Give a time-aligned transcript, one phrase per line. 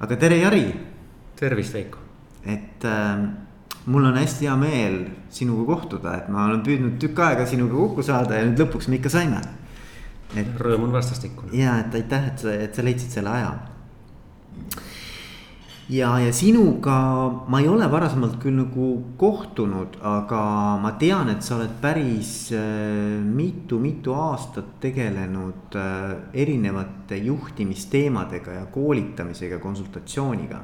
[0.00, 0.64] aga tere, Jari.
[1.36, 1.98] tervist, Veiko.
[2.44, 3.28] et äh,
[3.86, 4.98] mul on hästi hea meel
[5.32, 9.00] sinuga kohtuda, et ma olen püüdnud tükk aega sinuga kokku saada ja nüüd lõpuks me
[9.00, 9.40] ikka saime.
[10.36, 11.52] et rõõm on vastastikune.
[11.56, 13.52] ja, et aitäh, et sa, et sa leidsid selle aja.
[15.90, 16.96] Ja, ja sinuga
[17.50, 20.42] ma ei ole varasemalt küll nagu kohtunud, aga
[20.82, 22.50] ma tean, et sa oled päris
[23.26, 26.12] mitu-mitu äh, aastat tegelenud äh,
[26.44, 30.60] erinevate juhtimisteemadega ja koolitamisega, konsultatsiooniga.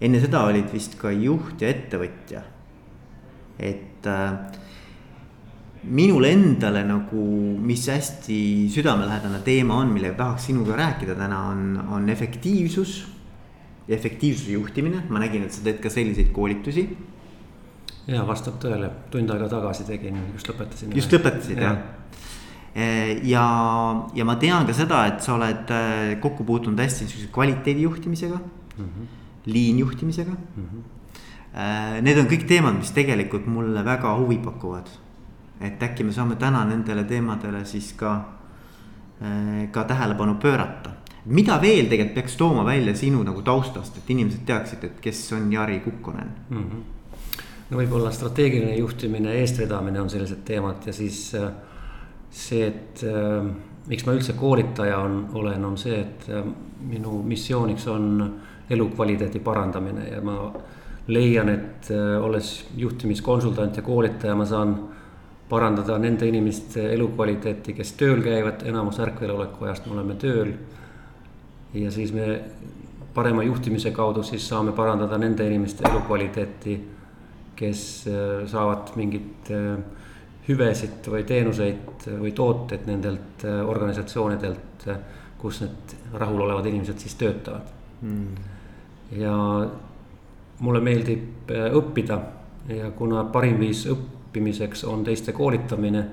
[0.00, 2.42] enne seda olid vist ka juht ja ettevõtja.
[3.58, 4.32] et äh,
[5.84, 7.24] minule endale nagu,
[7.60, 13.19] mis hästi südamelähedane teema on, millega tahaks sinuga rääkida täna, on, on efektiivsus
[13.88, 16.88] ja efektiivsuse juhtimine, ma nägin, et sa teed ka selliseid koolitusi.
[18.10, 20.94] ja vastab tõele, tund aega tagasi tegin, just lõpetasin.
[20.96, 21.98] just lõpetasid jah ja.?
[23.26, 23.44] ja,
[24.14, 28.38] ja ma tean ka seda, et sa oled äh, kokku puutunud hästi sihukese kvaliteedi juhtimisega
[28.38, 29.06] mm, -hmm.
[29.46, 30.64] liinjuhtimisega mm.
[30.64, 30.88] -hmm.
[31.50, 34.86] Need on kõik teemad, mis tegelikult mulle väga huvi pakuvad.
[35.60, 38.24] et äkki me saame täna nendele teemadele siis ka,
[39.72, 40.90] ka tähelepanu pöörata
[41.24, 45.52] mida veel tegelikult peaks tooma välja sinu nagu taustast, et inimesed teaksid, et kes on
[45.52, 46.62] Jari Kukkonen mm?
[46.62, 47.42] -hmm.
[47.70, 51.50] no võib-olla strateegiline juhtimine, eestvedamine on sellised teemad ja siis äh,
[52.30, 53.44] see, et äh,
[53.86, 56.44] miks ma üldse koolitaja on, olen, on see, et äh,
[56.80, 58.34] minu missiooniks on
[58.70, 60.52] elukvaliteedi parandamine ja ma
[61.06, 61.88] leian, et
[62.22, 64.76] olles juhtimiskonsultant ja koolitaja, ma saan
[65.48, 70.52] parandada nende inimeste elukvaliteeti, kes tööl käivad, enamus ärkveloleku ajast me oleme tööl
[71.74, 72.40] ja siis me
[73.14, 76.76] parema juhtimise kaudu siis saame parandada nende inimeste elukvaliteeti,
[77.56, 79.74] kes äh, saavad mingit äh,
[80.48, 84.86] hüvesid või teenuseid või tooteid nendelt äh, organisatsioonidelt,
[85.38, 87.76] kus need rahulolevad inimesed siis töötavad.
[88.00, 88.36] Mm..
[89.20, 89.34] ja
[90.64, 92.16] mulle meeldib õppida
[92.72, 96.06] ja kuna parim viis õppimiseks on teiste koolitamine,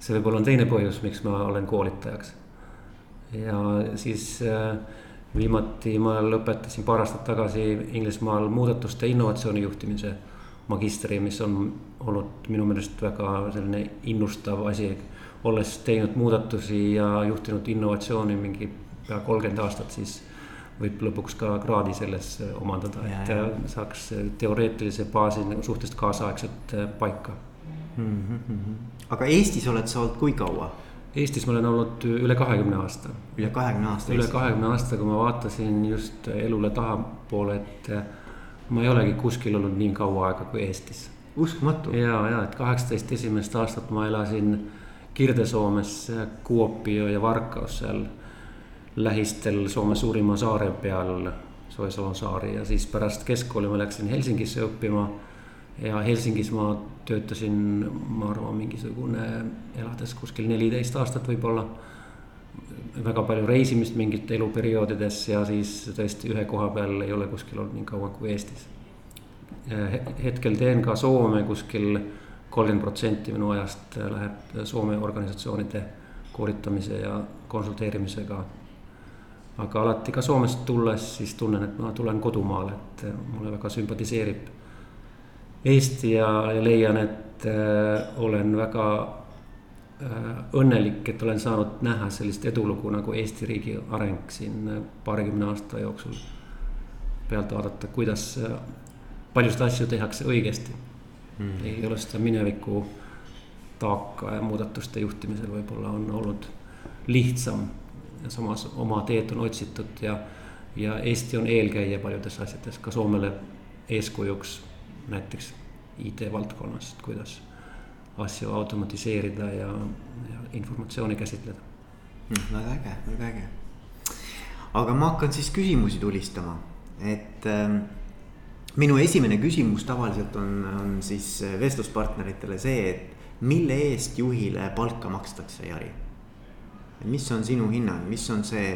[0.00, 2.32] see võib-olla on teine põhjus, miks ma olen koolitajaks
[3.32, 3.60] ja
[3.96, 4.76] siis äh,
[5.36, 10.14] viimati ma lõpetasin paar aastat tagasi Inglismaal muudatuste innovatsiooni juhtimise
[10.68, 14.96] magistri, mis on olnud minu meelest väga selline innustav asi.
[15.44, 18.66] olles teinud muudatusi ja juhtinud innovatsiooni mingi
[19.06, 20.22] pea kolmkümmend aastat, siis
[20.80, 23.44] võib lõpuks ka kraadi selles omandada, et ja.
[23.70, 24.08] saaks
[24.38, 27.36] teoreetilise baasi nagu suhteliselt kaasaegselt paika
[27.96, 28.40] mm.
[28.48, 28.74] -hmm.
[29.10, 30.70] aga Eestis oled sa olnud kui kaua?
[31.16, 33.08] Eestis ma olen olnud üle kahekümne aasta.
[33.38, 34.12] üle kahekümne aasta.
[34.12, 37.90] üle kahekümne aasta, kui ma vaatasin just elule tahapoole, et
[38.68, 41.10] ma ei olegi kuskil olnud nii kaua aega kui Eestis.
[41.36, 41.96] uskumatu.
[41.96, 44.70] ja, ja et kaheksateist esimest aastat ma elasin
[45.14, 46.12] Kirde-Soomes,
[46.44, 48.04] Kuopio ja Varkaus seal
[48.96, 51.30] lähistel Soome suurima saare peal,
[51.68, 55.08] Soesoo saari ja siis pärast keskkooli ma läksin Helsingisse õppima
[55.82, 56.70] ja Helsingis ma
[57.06, 59.26] töötasin, ma arvan, mingisugune
[59.76, 61.66] elades kuskil neliteist aastat võib-olla.
[63.04, 67.74] väga palju reisimist mingit eluperioodides ja siis tõesti ühe koha peal ei ole kuskil olnud
[67.76, 68.66] nii kaua kui Eestis.
[70.24, 72.00] hetkel teen ka Soome kuskil
[72.50, 75.82] kolmkümmend protsenti minu ajast läheb Soome organisatsioonide
[76.32, 78.44] koolitamise ja konsulteerimisega.
[79.58, 84.55] aga alati ka Soomest tulles siis tunnen, et ma tulen kodumaale, et mulle väga sümpatiseerib
[85.66, 88.86] Eesti ja, ja leian, et äh, olen väga
[90.02, 90.10] äh,
[90.54, 95.82] õnnelik, et olen saanud näha sellist edulugu nagu Eesti riigi areng siin äh, paarikümne aasta
[95.82, 96.14] jooksul.
[97.28, 98.52] pealt vaadata, kuidas äh,
[99.34, 100.76] paljusid asju tehakse õigesti
[101.38, 101.64] mm..
[101.64, 102.84] ei ole seda mineviku
[103.78, 106.46] taaka ja muudatuste juhtimisel võib-olla on olnud
[107.06, 107.66] lihtsam.
[108.22, 110.18] ja samas oma teed on otsitud ja,
[110.76, 113.32] ja Eesti on eelkäija paljudes asjades, ka Soomele
[113.88, 114.60] eeskujuks
[115.08, 115.52] näiteks
[115.98, 117.40] IT-valdkonnas, et kuidas
[118.18, 119.68] asju automatiseerida ja,
[120.30, 121.60] ja informatsiooni käsitleda
[122.28, 122.42] mm,.
[122.52, 123.44] väga äge, väga äge.
[124.74, 126.58] aga ma hakkan siis küsimusi tulistama,
[127.00, 127.80] et äh,
[128.76, 135.66] minu esimene küsimus tavaliselt on, on siis vestluspartneritele see, et mille eest juhile palka makstakse,
[135.68, 135.90] Jari?
[137.04, 138.70] mis on sinu hinnang, mis on see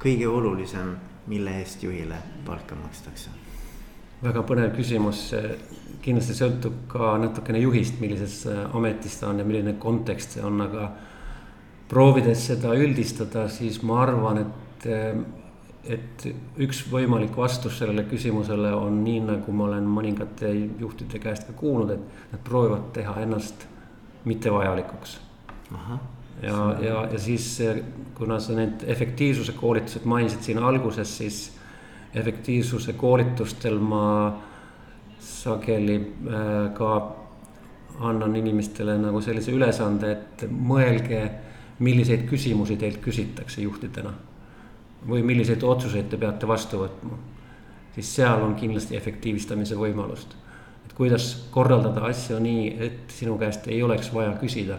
[0.00, 0.94] kõige olulisem,
[1.28, 3.45] mille eest juhile palka makstakse?
[4.22, 5.28] Väga põnev küsimus,
[6.06, 10.60] kindlasti sõltub ka natukene juhist, millises äh, ametis ta on ja milline kontekst see on,
[10.64, 10.90] aga.
[11.86, 15.18] proovides seda üldistada, siis ma arvan, et, äh,
[15.96, 16.26] et
[16.58, 21.92] üks võimalik vastus sellele küsimusele on nii, nagu ma olen mõningate juhtide käest ka kuulnud,
[21.94, 23.68] et nad proovivad teha ennast
[24.26, 25.18] mittevajalikuks.
[26.42, 27.60] ja, ja, ja siis,
[28.14, 31.55] kuna sa need efektiivsuse koolitused mainisid siin alguses, siis
[32.16, 34.06] efektiivsuse koolitustel ma
[35.20, 37.16] sageli äh, ka
[38.00, 41.20] annan inimestele nagu sellise ülesande, et mõelge,
[41.84, 44.12] milliseid küsimusi teilt küsitakse juhtidena.
[45.06, 47.18] või milliseid otsuseid te peate vastu võtma.
[47.94, 50.34] siis seal on kindlasti efektiivistamise võimalust.
[50.86, 54.78] et kuidas korraldada asju nii, et sinu käest ei oleks vaja küsida.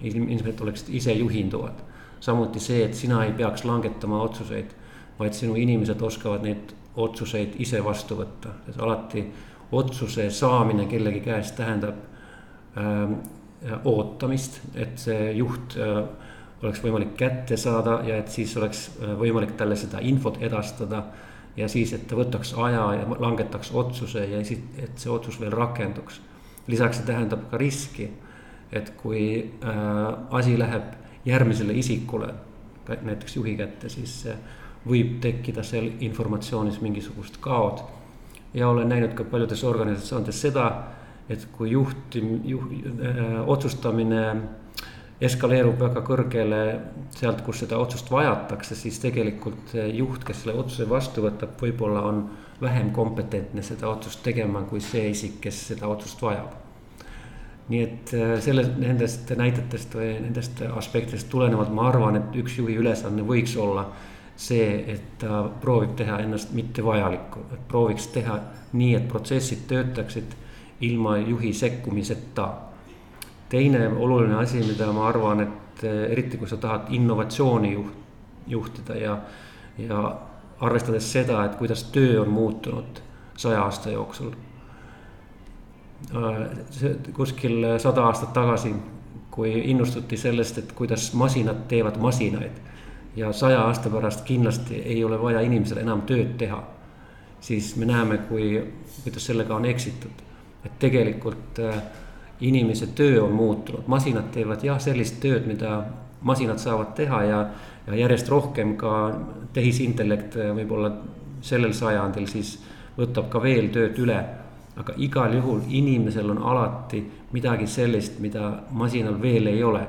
[0.00, 1.74] ilmselt oleksid ise juhinduvad.
[2.20, 4.74] samuti see, et sina ei peaks langetama otsuseid,
[5.18, 9.24] vaid sinu inimesed oskavad neid otsuseid ise vastu võtta, et alati
[9.74, 11.96] otsuse saamine kellegi käest tähendab
[12.78, 13.16] äh,
[13.84, 16.04] ootamist, et see juht äh,
[16.62, 21.04] oleks võimalik kätte saada ja et siis oleks äh, võimalik talle seda infot edastada.
[21.56, 25.52] ja siis, et ta võtaks aja ja langetaks otsuse ja siis, et see otsus veel
[25.52, 26.20] rakenduks.
[26.66, 28.10] lisaks see tähendab ka riski,
[28.72, 30.94] et kui äh, asi läheb
[31.24, 32.34] järgmisele isikule,
[33.02, 34.36] näiteks juhi kätte, siis äh,
[34.88, 37.80] võib tekkida seal informatsioonis mingisugust kaod
[38.54, 40.66] ja olen näinud ka paljudes organisatsioonides seda,
[41.28, 44.24] et kui juhti, juht äh,, otsustamine
[45.24, 46.60] eskaleerub väga kõrgele
[47.14, 52.24] sealt, kus seda otsust vajatakse, siis tegelikult juht, kes selle otsuse vastu võtab, võib-olla on
[52.60, 56.60] vähem kompetentne seda otsust tegema kui see isik, kes seda otsust vajab.
[57.64, 62.76] nii et äh, selle, nendest näidetest või nendest aspektidest tulenevalt ma arvan, et üks juhi
[62.76, 63.86] ülesanne võiks olla
[64.36, 68.38] see, et ta proovib teha ennast mittevajalikku, et prooviks teha
[68.72, 70.34] nii, et protsessid töötaksid
[70.80, 72.52] ilma juhi sekkumiseta.
[73.48, 77.94] teine oluline asi, mida ma arvan, et eh, eriti kui sa tahad innovatsiooni juht,
[78.46, 79.18] juhtida ja,
[79.78, 80.16] ja
[80.60, 83.00] arvestades seda, et kuidas töö on muutunud
[83.36, 84.32] saja aasta jooksul.
[86.16, 88.74] Äh, see kuskil sada aastat tagasi,
[89.30, 92.73] kui innustuti sellest, et kuidas masinad teevad masinaid
[93.16, 96.62] ja saja aasta pärast kindlasti ei ole vaja inimesel enam tööd teha.
[97.40, 98.72] siis me näeme, kui,
[99.04, 100.22] kuidas sellega on eksitud.
[100.64, 101.82] et tegelikult äh,
[102.40, 105.84] inimese töö on muutunud, masinad teevad jah, sellist tööd, mida
[106.20, 107.46] masinad saavad teha ja,
[107.86, 109.20] ja järjest rohkem ka
[109.52, 110.92] tehisintellekt äh, võib-olla
[111.42, 112.56] sellel sajandil siis
[112.98, 114.24] võtab ka veel tööd üle.
[114.76, 119.86] aga igal juhul inimesel on alati midagi sellist, mida masinal veel ei ole.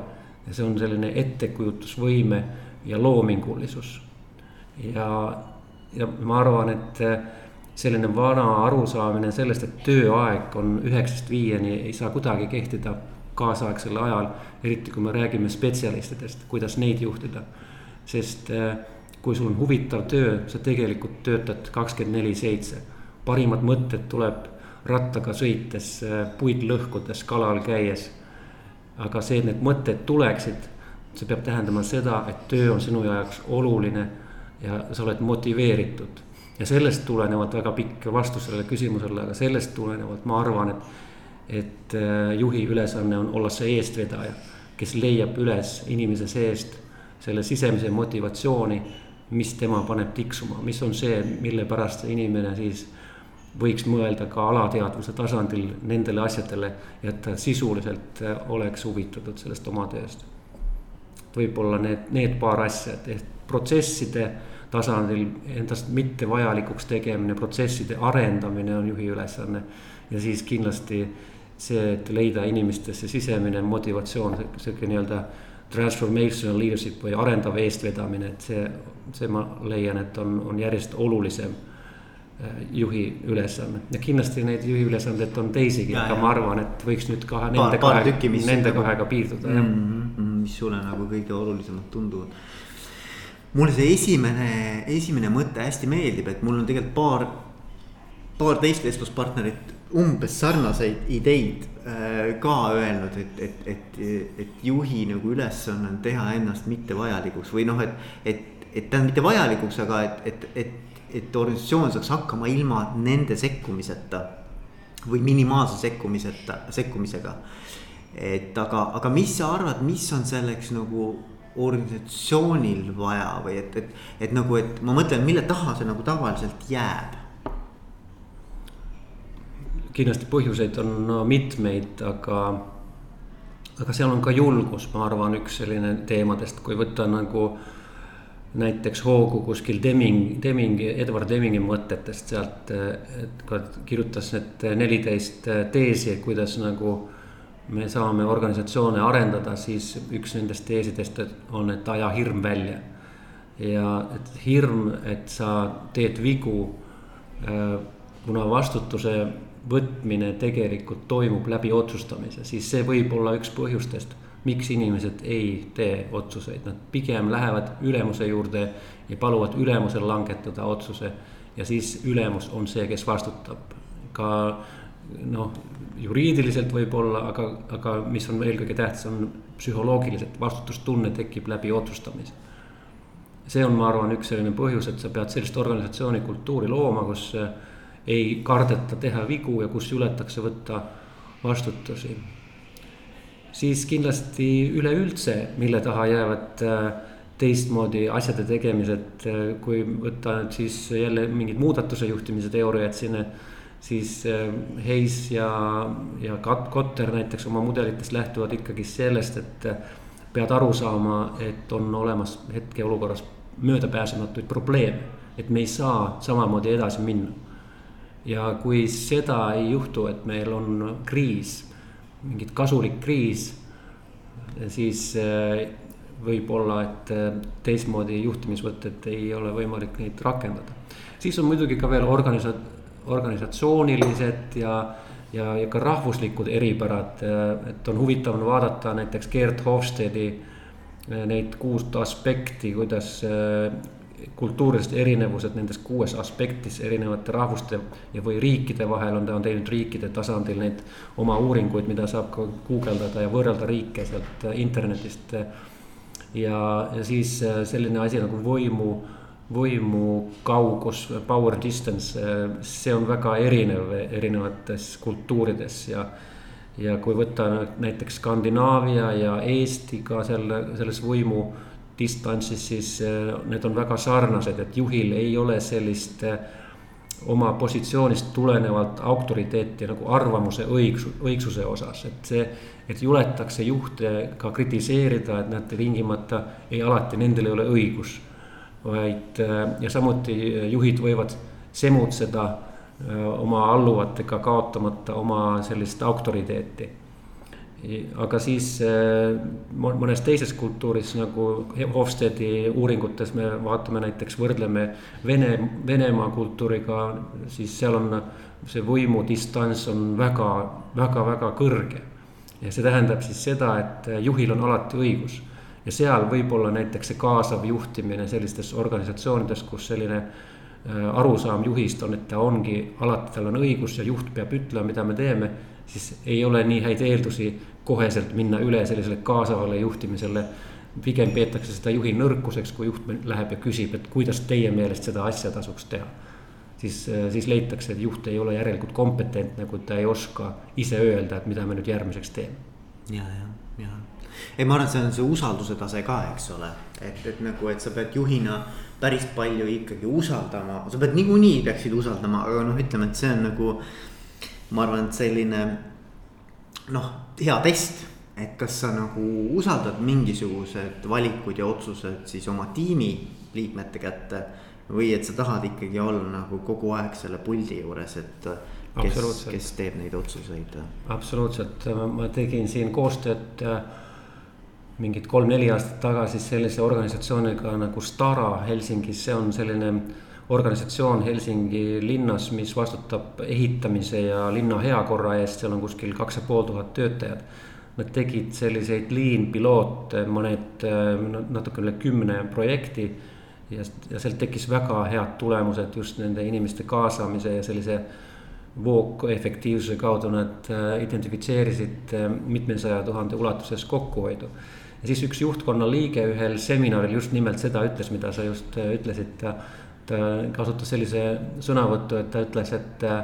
[0.47, 2.43] ja see on selline ettekujutusvõime
[2.85, 4.01] ja loomingulisus.
[4.93, 5.37] ja,
[5.93, 7.19] ja ma arvan, et eh,
[7.75, 12.95] selline vana arusaamine sellest, et tööaeg on üheksast viieni, ei saa kuidagi kehtida
[13.35, 14.27] kaasaegsel ajal.
[14.63, 17.41] eriti kui me räägime spetsialistidest, kuidas neid juhtida.
[18.05, 18.75] sest eh,
[19.21, 22.81] kui sul on huvitav töö, sa tegelikult töötad kakskümmend neli seitse.
[23.25, 24.45] parimad mõtted tuleb
[24.85, 28.11] rattaga sõites, eh, puid lõhkudes, kalal käies.
[28.97, 30.74] aga see, et need mõtted tuleksid
[31.17, 34.07] see peab tähendama seda, et töö on sinu jaoks oluline
[34.61, 36.23] ja sa oled motiveeritud.
[36.59, 40.83] ja sellest tulenevalt väga pikk vastus sellele küsimusele, aga sellest tulenevalt ma arvan, et,
[41.49, 44.31] et äh, juhi ülesanne on olla see eestvedaja,
[44.77, 46.77] kes leiab üles inimese seest
[47.19, 48.81] selle sisemise motivatsiooni,
[49.29, 52.85] mis tema paneb tiksuma, mis on see, mille pärast see inimene siis
[53.59, 56.71] võiks mõelda ka alateadvuse tasandil nendele asjadele
[57.03, 60.25] ja et ta sisuliselt äh, oleks huvitatud sellest oma tööst
[61.35, 64.29] võib-olla need, need paar asja, et, et protsesside
[64.71, 69.63] tasandil endast mittevajalikuks tegemine, protsesside arendamine on juhi ülesanne.
[70.11, 71.07] ja siis kindlasti
[71.57, 75.21] see, et leida inimestesse sisemine motivatsioon, sihuke nii-öelda
[75.71, 78.65] transformational leadership või arendav eestvedamine, et see,
[79.13, 84.85] see ma leian, et on, on järjest olulisem äh, juhi ülesanne ja kindlasti neid juhi
[84.91, 88.83] ülesandeid on teisigi, aga ma arvan, et võiks nüüd ka nende paar, kahe, nende nagu-
[88.83, 89.75] kahega piirduda mm.
[90.17, 92.45] -hmm mis sulle nagu kõige olulisemad tunduvad?
[93.55, 94.49] mulle see esimene,
[94.91, 97.25] esimene mõte hästi meeldib, et mul on tegelikult paar,
[98.35, 103.99] paar teist vestluspartnerit umbes sarnaseid ideid äh, ka öelnud, et, et, et,
[104.43, 107.93] et juhi nagu ülesanne on teha ennast mittevajalikuks või noh, et,
[108.25, 113.37] et, et tähendab mitte vajalikuks, aga et, et, et, et organisatsioon saaks hakkama ilma nende
[113.39, 114.25] sekkumiseta
[115.05, 117.37] või minimaalse sekkumiseta, sekkumisega
[118.15, 121.13] et aga, aga mis sa arvad, mis on selleks nagu
[121.55, 123.91] organisatsioonil vaja või et, et,
[124.27, 127.21] et nagu, et ma mõtlen, mille taha see nagu tavaliselt jääb?
[129.95, 132.39] kindlasti põhjuseid on no, mitmeid, aga,
[133.79, 137.45] aga seal on ka julgus, ma arvan, üks selline teemadest, kui võtta nagu
[138.59, 146.57] näiteks hoogu kuskil Deming, Demingi, Edward Demingi mõtetest sealt, et kirjutas need neliteist teesi, kuidas
[146.59, 146.97] nagu
[147.69, 152.77] me saame organisatsioone arendada, siis üks nendest teesidest on, et aja hirm välja.
[153.59, 156.75] ja et hirm, et sa teed vigu,
[158.25, 159.13] kuna vastutuse
[159.69, 164.11] võtmine tegelikult toimub läbi otsustamise, siis see võib olla üks põhjustest,
[164.45, 168.67] miks inimesed ei tee otsuseid, nad pigem lähevad ülemuse juurde
[169.09, 171.11] ja paluvad ülemusel langetada otsuse.
[171.57, 173.73] ja siis ülemus on see, kes vastutab.
[174.11, 174.59] ka
[175.31, 175.51] noh,
[176.01, 182.33] juriidiliselt võib-olla, aga, aga mis on eelkõige tähtis, on psühholoogiliselt vastutustunne tekib läbi otsustamise.
[183.47, 187.29] see on, ma arvan, üks selline põhjus, et sa pead sellist organisatsiooni kultuuri looma, kus
[188.07, 190.81] ei kardeta teha vigu ja kus juletakse võtta
[191.43, 192.15] vastutusi.
[193.51, 196.93] siis kindlasti üleüldse, mille taha jäävad äh,
[197.37, 203.25] teistmoodi asjade tegemised, äh, kui võtta nüüd siis jälle mingid muudatuse juhtimise teooriad sinna.
[203.81, 204.53] Siis äh,
[204.85, 205.49] Hayes ja,
[206.21, 206.37] ja
[206.69, 209.67] Kotter näiteks oma mudelitest lähtuvad ikkagi sellest, et
[210.33, 213.23] pead aru saama, et on olemas hetkeolukorras
[213.57, 214.99] möödapääsematuid probleeme.
[215.37, 217.31] et me ei saa samamoodi edasi minna
[218.25, 221.59] ja kui seda ei juhtu, et meil on kriis,
[222.25, 223.51] mingit kasulik kriis,
[224.71, 225.65] siis eh,
[226.25, 227.27] võib-olla, et eh,
[227.65, 230.73] teistmoodi juhtimisvõtted ei ole võimalik neid rakendada.
[231.19, 232.55] siis on muidugi ka veel organisa-,
[233.05, 234.75] organisatsioonilised ja,
[235.33, 240.29] ja, ja ka rahvuslikud eripärad, eh, et on huvitav vaadata näiteks Gerd Hofstedi
[241.05, 243.19] neid kuut aspekti, kuidas
[244.35, 247.79] kultuurilised erinevused nendes kuues aspektis erinevate rahvuste
[248.13, 250.81] ja, või riikide vahel on, ta on teinud riikide tasandil neid
[251.21, 255.35] oma uuringuid, mida saab ka guugeldada ja võrrelda riike sealt internetist.
[256.33, 256.59] ja,
[256.95, 258.95] ja siis selline asi nagu võimu,
[259.53, 262.17] võimu kaugus, power distance,
[262.65, 266.07] see on väga erinev erinevates kultuurides ja
[266.77, 267.45] ja kui võtta
[267.79, 271.45] näiteks Skandinaavia ja Eesti ka selle, selles võimu
[271.99, 276.39] distantsis, siis äh, need on väga sarnased, et juhil ei ole sellist äh,
[277.31, 282.43] oma positsioonist tulenevalt autoriteeti nagu arvamuse õigsu, õigsuse osas, et see,
[282.89, 288.19] et juletakse juhte ka kritiseerida, et nad tingimata ei, alati nendel ei ole õigus.
[288.85, 290.35] Vaid äh, ja samuti
[290.71, 291.35] juhid võivad
[291.75, 292.45] semutseda
[293.35, 296.87] oma alluvatega, kaotamata oma sellist autoriteeti
[298.21, 299.35] aga siis äh,
[299.75, 301.47] mõnes teises kultuuris nagu
[301.93, 304.87] Hofstedi uuringutes me vaatame näiteks, võrdleme
[305.25, 305.51] Vene,
[305.87, 307.07] Venemaa kultuuriga,
[307.51, 308.09] siis seal on
[308.69, 310.49] see võimudistants on väga,
[310.97, 312.01] väga, väga kõrge.
[312.61, 315.41] ja see tähendab siis seda, et juhil on alati õigus.
[315.85, 322.13] Ja seal võib-olla näiteks see kaasav juhtimine sellistes organisatsioonides, kus selline äh, arusaam juhist on,
[322.13, 325.51] et ta ongi, alati tal on õigus ja juht peab ütlema, mida me teeme
[325.85, 330.45] siis ei ole nii häid eeldusi koheselt minna üle sellisele kaasavale juhtimisele.
[331.03, 335.25] pigem peetakse seda juhi nõrkuseks, kui juht läheb ja küsib, et kuidas teie meelest seda
[335.27, 336.05] asja tasuks teha.
[336.77, 341.37] siis, siis leitakse, et juht ei ole järelikult kompetentne, kui ta ei oska ise öelda,
[341.37, 342.55] et mida me nüüd järgmiseks teeme.
[343.09, 343.47] ja, ja,
[343.85, 343.89] ja
[344.57, 346.69] ei, ma arvan, et see on see usalduse tase ka, eks ole,
[347.01, 348.61] et, et nagu, et sa pead juhina
[348.99, 353.47] päris palju ikkagi usaldama, sa pead niikuinii peaksid usaldama, aga noh, ütleme, et see on
[353.49, 353.75] nagu.
[354.75, 355.59] ma arvan, et selline
[356.91, 357.09] noh,
[357.39, 359.25] hea test, et kas sa nagu
[359.55, 363.11] usaldad mingisugused valikud ja otsused siis oma tiimi
[363.53, 364.45] liikmete kätte.
[364.85, 368.43] või et sa tahad ikkagi olla nagu kogu aeg selle puldi juures, et
[369.01, 370.75] kes, kes teeb neid otsuseid.
[371.09, 373.79] absoluutselt, ma tegin siin koostööd äh,
[374.99, 379.91] mingid kolm-neli aastat tagasi sellise organisatsiooniga nagu Stara Helsingis, see on selline
[380.49, 386.43] organisatsioon Helsingi linnas, mis vastutab ehitamise ja linna heakorra eest, seal on kuskil kaks ja
[386.47, 387.41] pool tuhat töötajat.
[387.95, 390.83] Nad tegid selliseid lean piloote, mõned
[391.55, 393.09] natuke üle kümne projekti.
[393.69, 397.99] ja, ja sealt tekkis väga head tulemused just nende inimeste kaasamise ja sellise
[398.83, 404.49] voogefektiivsuse kaudu nad äh, identifitseerisid äh, mitmesaja tuhande ulatuses kokkuhoidu.
[405.05, 408.95] Ja siis üks juhtkonna liige ühel seminaril just nimelt seda ütles, mida sa just äh,
[408.97, 409.35] ütlesid.
[409.37, 409.57] ta
[410.05, 410.17] ta
[410.53, 411.23] kasutas sellise
[411.65, 413.23] sõnavõttu, et ta ütles, et äh,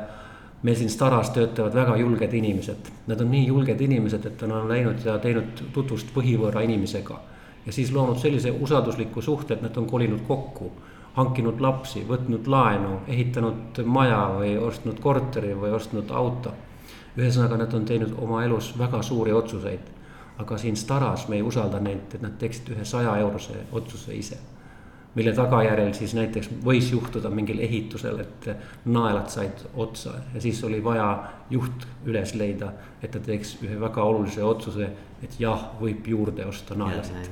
[0.65, 2.89] meil siin Staras töötavad väga julged inimesed.
[3.09, 7.19] Nad on nii julged inimesed, et nad on läinud ja teinud tutvust põhivõõra inimesega.
[7.65, 10.71] ja siis loonud sellise usaldusliku suhte, et nad on kolinud kokku,
[11.13, 16.53] hankinud lapsi, võtnud laenu, ehitanud maja või ostnud korteri või ostnud auto.
[17.17, 20.00] ühesõnaga, nad on teinud oma elus väga suuri otsuseid.
[20.41, 24.39] Aga siin Staras me ei usalda neid, et nad teeksid ühe saja eurose otsuse ise.
[25.15, 28.45] Mille tagajärjel siis näiteks võis juhtuda mingil ehitusel, et
[28.87, 30.13] naelad said otsa.
[30.33, 31.09] Ja siis oli vaja
[31.51, 32.71] juht üles leida,
[33.03, 34.87] et ta teeks ühe väga olulise otsuse,
[35.21, 37.27] et jah, võib juurde osta naelasid.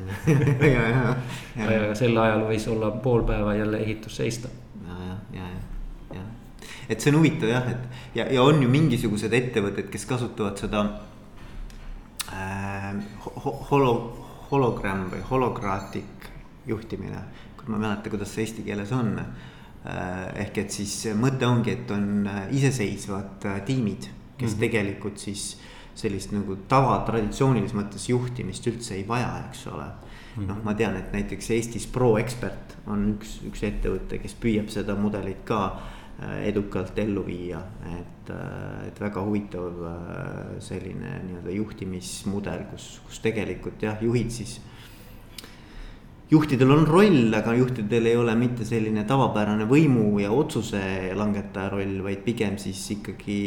[0.76, 1.16] ja, ja,
[1.56, 4.52] ja, ja sel ajal võis olla pool päeva jälle ehitus seista.
[4.84, 5.00] ja,
[5.40, 6.26] ja, ja, ja
[6.90, 10.84] et see on huvitav jah, et ja, ja on ju mingisugused ettevõtted, kes kasutavad seda
[13.72, 13.94] holo,
[14.52, 16.30] hologramm või holograatik
[16.68, 17.22] juhtimine.
[17.68, 19.26] ma ei mäleta, kuidas see eesti keeles on äh,.
[20.46, 24.60] ehk et siis mõte ongi, et on äh, iseseisvad äh, tiimid, kes mm -hmm.
[24.60, 25.60] tegelikult siis
[25.96, 30.48] sellist nagu tava traditsioonilises mõttes juhtimist üldse ei vaja, eks ole mm -hmm..
[30.48, 35.44] noh, ma tean, et näiteks Eestis ProExpert on üks, üks ettevõte, kes püüab seda mudelit
[35.46, 35.80] ka
[36.20, 37.60] edukalt ellu viia,
[37.94, 44.60] et, äh, et väga huvitav äh, selline nii-öelda juhtimismudel, kus, kus tegelikult jah, juhid siis.
[46.30, 50.82] juhtidel on roll, aga juhtidel ei ole mitte selline tavapärane võimu ja otsuse
[51.18, 53.40] langetaja roll, vaid pigem siis ikkagi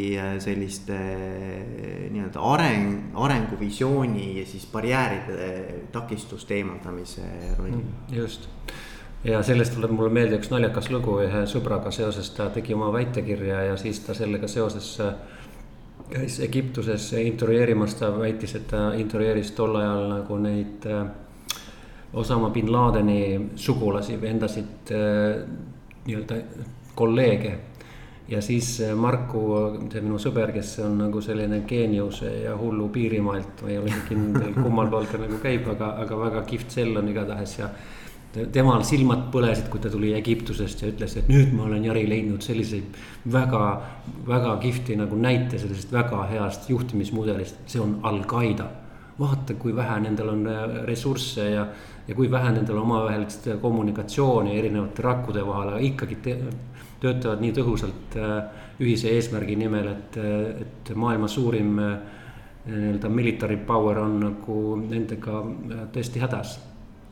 [0.43, 0.97] selliste
[2.11, 5.52] nii-öelda areng, arenguvisiooni ja siis barjääride
[5.95, 7.29] takistuste eemaldamise
[7.61, 7.76] roll.
[7.76, 8.50] Mm, just
[9.25, 13.62] ja sellest tuleb mulle meelde üks naljakas lugu ühe sõbraga seoses, ta tegi oma väitekirja
[13.69, 15.12] ja siis ta sellega seoses äh,
[16.11, 21.05] käis Egiptuses intervjueerimas, ta väitis, et ta intervjueeris tol ajal nagu neid äh,
[22.12, 25.45] Osama bin Ladeni sugulasi, vendasid äh,
[26.07, 26.41] nii-öelda
[26.95, 27.59] kolleege.
[28.29, 29.41] ja siis Marku,
[29.93, 34.55] see minu sõber, kes on nagu selline geeniuse ja hullu Piirimaalt, ma ei ole kindel,
[34.57, 37.59] kummal pool ta nagu käib, aga, aga väga kihvt sell on igatahes.
[37.59, 37.69] Ja
[38.32, 42.44] temal silmad põlesid, kui ta tuli Egiptusest ja ütles, et nüüd ma olen Jari leidnud
[42.44, 42.96] selliseid
[43.32, 43.62] väga,
[44.28, 48.70] väga kihvti nagu näite sellisest väga heast juhtimismudelist, see on Al-Qaeda.
[49.18, 51.66] vaata, kui vähe nendel on äh, ressursse ja,
[52.08, 56.38] ja kui vähe nendel omavahelist kommunikatsiooni erinevate rakkude vahel, aga ikkagi te,
[57.04, 58.32] töötavad nii tõhusalt äh,
[58.80, 61.76] ühise eesmärgi nimel, et, äh, et maailma suurim
[62.62, 65.40] nii-öelda military power on nagu nendega
[65.92, 66.56] tõesti hädas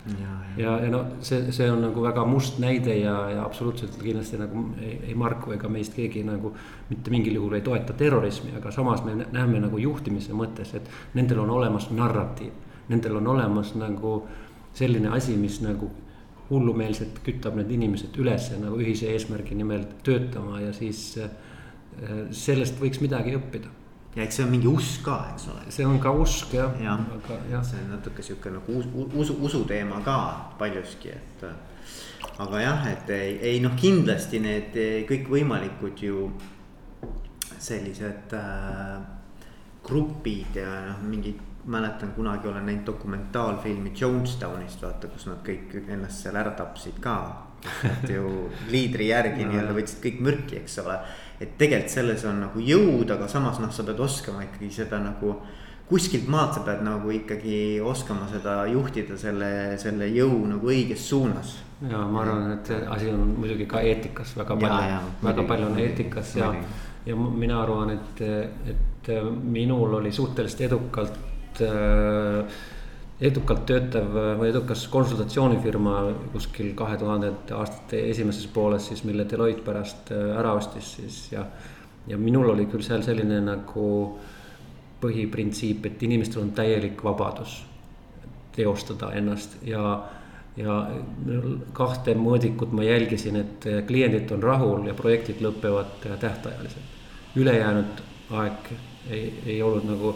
[0.06, 4.38] ja, ja, ja no see, see on nagu väga must näide ja, ja absoluutselt kindlasti
[4.40, 6.52] nagu ei, ei Marko ega meist keegi nagu
[6.88, 11.42] mitte mingil juhul ei toeta terrorismi, aga samas me näeme nagu juhtimise mõttes, et nendel
[11.44, 12.68] on olemas narratiiv.
[12.90, 14.14] Nendel on olemas nagu
[14.74, 15.90] selline asi, mis nagu
[16.50, 21.30] hullumeelselt kütab need inimesed üles nagu ühise eesmärgi nimel töötama ja siis äh,
[22.34, 23.70] sellest võiks midagi õppida
[24.16, 25.66] ja eks see on mingi usk ka, eks ole.
[25.70, 26.96] see on ka usk jah ja,.
[27.50, 27.62] Ja.
[27.62, 28.80] see on natuke sihuke nagu
[29.14, 30.16] usu, usu teema ka
[30.58, 31.44] paljuski, et.
[32.38, 34.76] aga jah, et ei, ei noh, kindlasti need
[35.08, 36.30] kõikvõimalikud ju
[37.60, 38.98] sellised äh,
[39.84, 46.24] grupid ja noh, mingid mäletan kunagi olen näinud dokumentaalfilmi Jonestownist, vaata, kus nad kõik ennast
[46.24, 47.16] seal ära tapsid ka.
[47.84, 50.98] Et ju liidri järgi nii-öelda võtsid kõik mürki, eks ole.
[51.40, 55.38] Et tegelikult selles on nagu jõud, aga samas noh, sa pead oskama ikkagi seda nagu
[55.90, 59.50] kuskilt maalt sa pead nagu ikkagi oskama seda juhtida selle,
[59.82, 61.56] selle jõu nagu õiges suunas.
[61.80, 65.78] ja ma arvan, et see asi on muidugi ka eetikas väga palju, väga palju on
[65.80, 66.50] eetikas ja,
[67.08, 68.20] ja mina arvan, et,
[68.74, 69.10] et
[69.56, 72.60] minul oli suhteliselt edukalt äh,
[73.20, 75.96] edukalt töötav või edukas konsultatsioonifirma
[76.32, 81.44] kuskil kahe tuhandete aastate esimeses pooles siis, mille Deloitte pärast äh, ära ostis siis ja.
[82.08, 83.90] ja minul oli küll seal selline nagu
[85.00, 87.60] põhiprintsiip, et inimestel on täielik vabadus
[88.56, 89.82] teostada ennast ja,
[90.56, 90.76] ja
[91.76, 96.98] kahte mõõdikut ma jälgisin, et kliendid on rahul ja projektid lõpevad tähtajaliselt.
[97.36, 98.72] ülejäänud aeg
[99.10, 100.14] ei, ei olnud nagu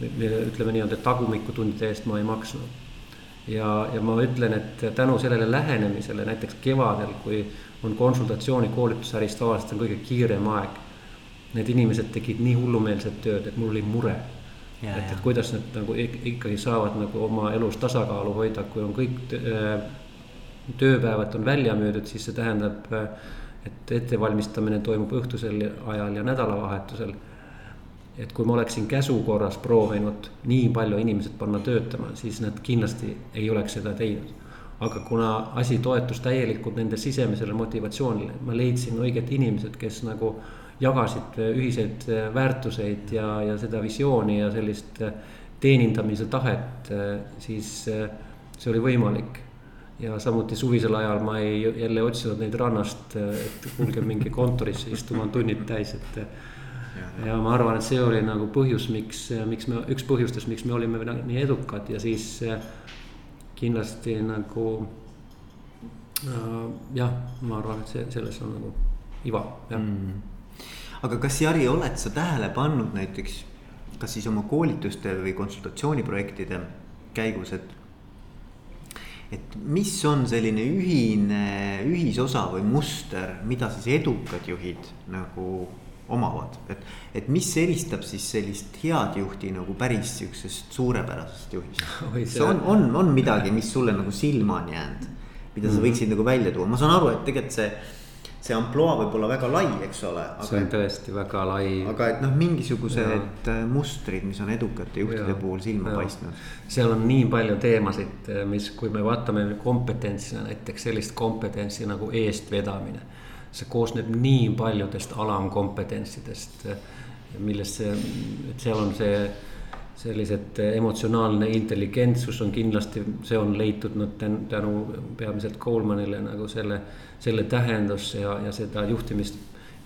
[0.00, 2.80] ütleme nii-öelda tagumikutundide eest ma ei maksnud.
[3.48, 7.44] ja, ja ma ütlen, et tänu sellele lähenemisele näiteks kevadel, kui
[7.82, 10.78] on konsultatsiooni koolitusäris tavaliselt on kõige kiirem aeg.
[11.52, 14.14] Need inimesed tegid nii hullumeelset tööd, et mul oli mure.
[14.82, 19.34] et, et kuidas nad nagu ikkagi saavad nagu oma elus tasakaalu hoida, kui on kõik
[19.36, 19.82] äh,
[20.78, 23.04] tööpäevad on välja müüdud, siis see tähendab, äh,
[23.66, 27.12] et ettevalmistamine toimub õhtusel ajal ja nädalavahetusel
[28.18, 33.16] et kui ma oleksin käsu korras proovinud nii palju inimesed panna töötama, siis nad kindlasti
[33.34, 34.38] ei oleks seda teinud.
[34.82, 40.32] aga kuna asi toetus täielikult nende sisemisele motivatsioonile, ma leidsin õiged inimesed, kes nagu
[40.80, 44.98] jagasid ühiseid väärtuseid ja, ja seda visiooni ja sellist
[45.62, 46.90] teenindamise tahet,
[47.38, 49.38] siis see oli võimalik
[50.02, 55.28] ja samuti suvisel ajal ma ei jälle otsinud neid rannast, et kuulge minge kontorisse istuma,
[55.28, 56.18] on tunnid täis, et
[57.20, 60.76] ja ma arvan, et see oli nagu põhjus, miks, miks me, üks põhjustest, miks me
[60.78, 62.62] olime nii edukad ja siis eh,
[63.58, 64.66] kindlasti nagu
[66.24, 66.64] äh,
[66.96, 67.12] jah,
[67.44, 68.72] ma arvan, et see, selles on nagu
[69.28, 69.82] iva, jah.
[69.82, 70.22] Mm..
[71.06, 73.42] aga kas Jari, oled sa tähele pannud näiteks,
[74.00, 76.64] kas siis oma koolituste või konsultatsiooniprojektide
[77.14, 77.78] käigus, et
[79.32, 81.44] et mis on selline ühine
[81.88, 85.46] ühisosa või muster, mida siis edukad juhid nagu
[86.12, 86.84] omavad, et.
[87.14, 91.82] et mis eristab siis sellist head juhti nagu päris sihukesest suurepärasest juhist?
[92.12, 95.10] kas on, on, on midagi, mis sulle nagu silma on jäänud,
[95.56, 95.82] mida sa mhm.
[95.86, 96.16] võiksid mm -hmm.
[96.16, 97.72] nagu välja tuua, ma saan aru, et tegelikult see
[98.42, 100.24] see ampluaa võib olla väga lai, eks ole.
[100.48, 101.66] see on tõesti väga lai.
[101.92, 103.56] aga et noh, mingisugused ja.
[103.70, 105.38] Mustrid, mis on edukate juhtide ja.
[105.38, 106.00] puhul silma ja.
[106.02, 106.42] paistnud.
[106.74, 113.04] seal on nii palju teemasid, mis, kui me vaatame kompetentsina näiteks sellist kompetentsi nagu eestvedamine.
[113.52, 116.76] See koosneb nii paljudest alamkompetentsidest, äh,
[117.38, 117.96] millest see,
[118.50, 119.16] et seal on see
[120.02, 124.16] sellised emotsionaalne intelligentsus on kindlasti, see on leitud nüüd
[124.50, 124.72] tänu
[125.16, 126.80] peamiselt Colemanile nagu selle,
[127.20, 129.36] selle tähendus ja, ja seda juhtimist,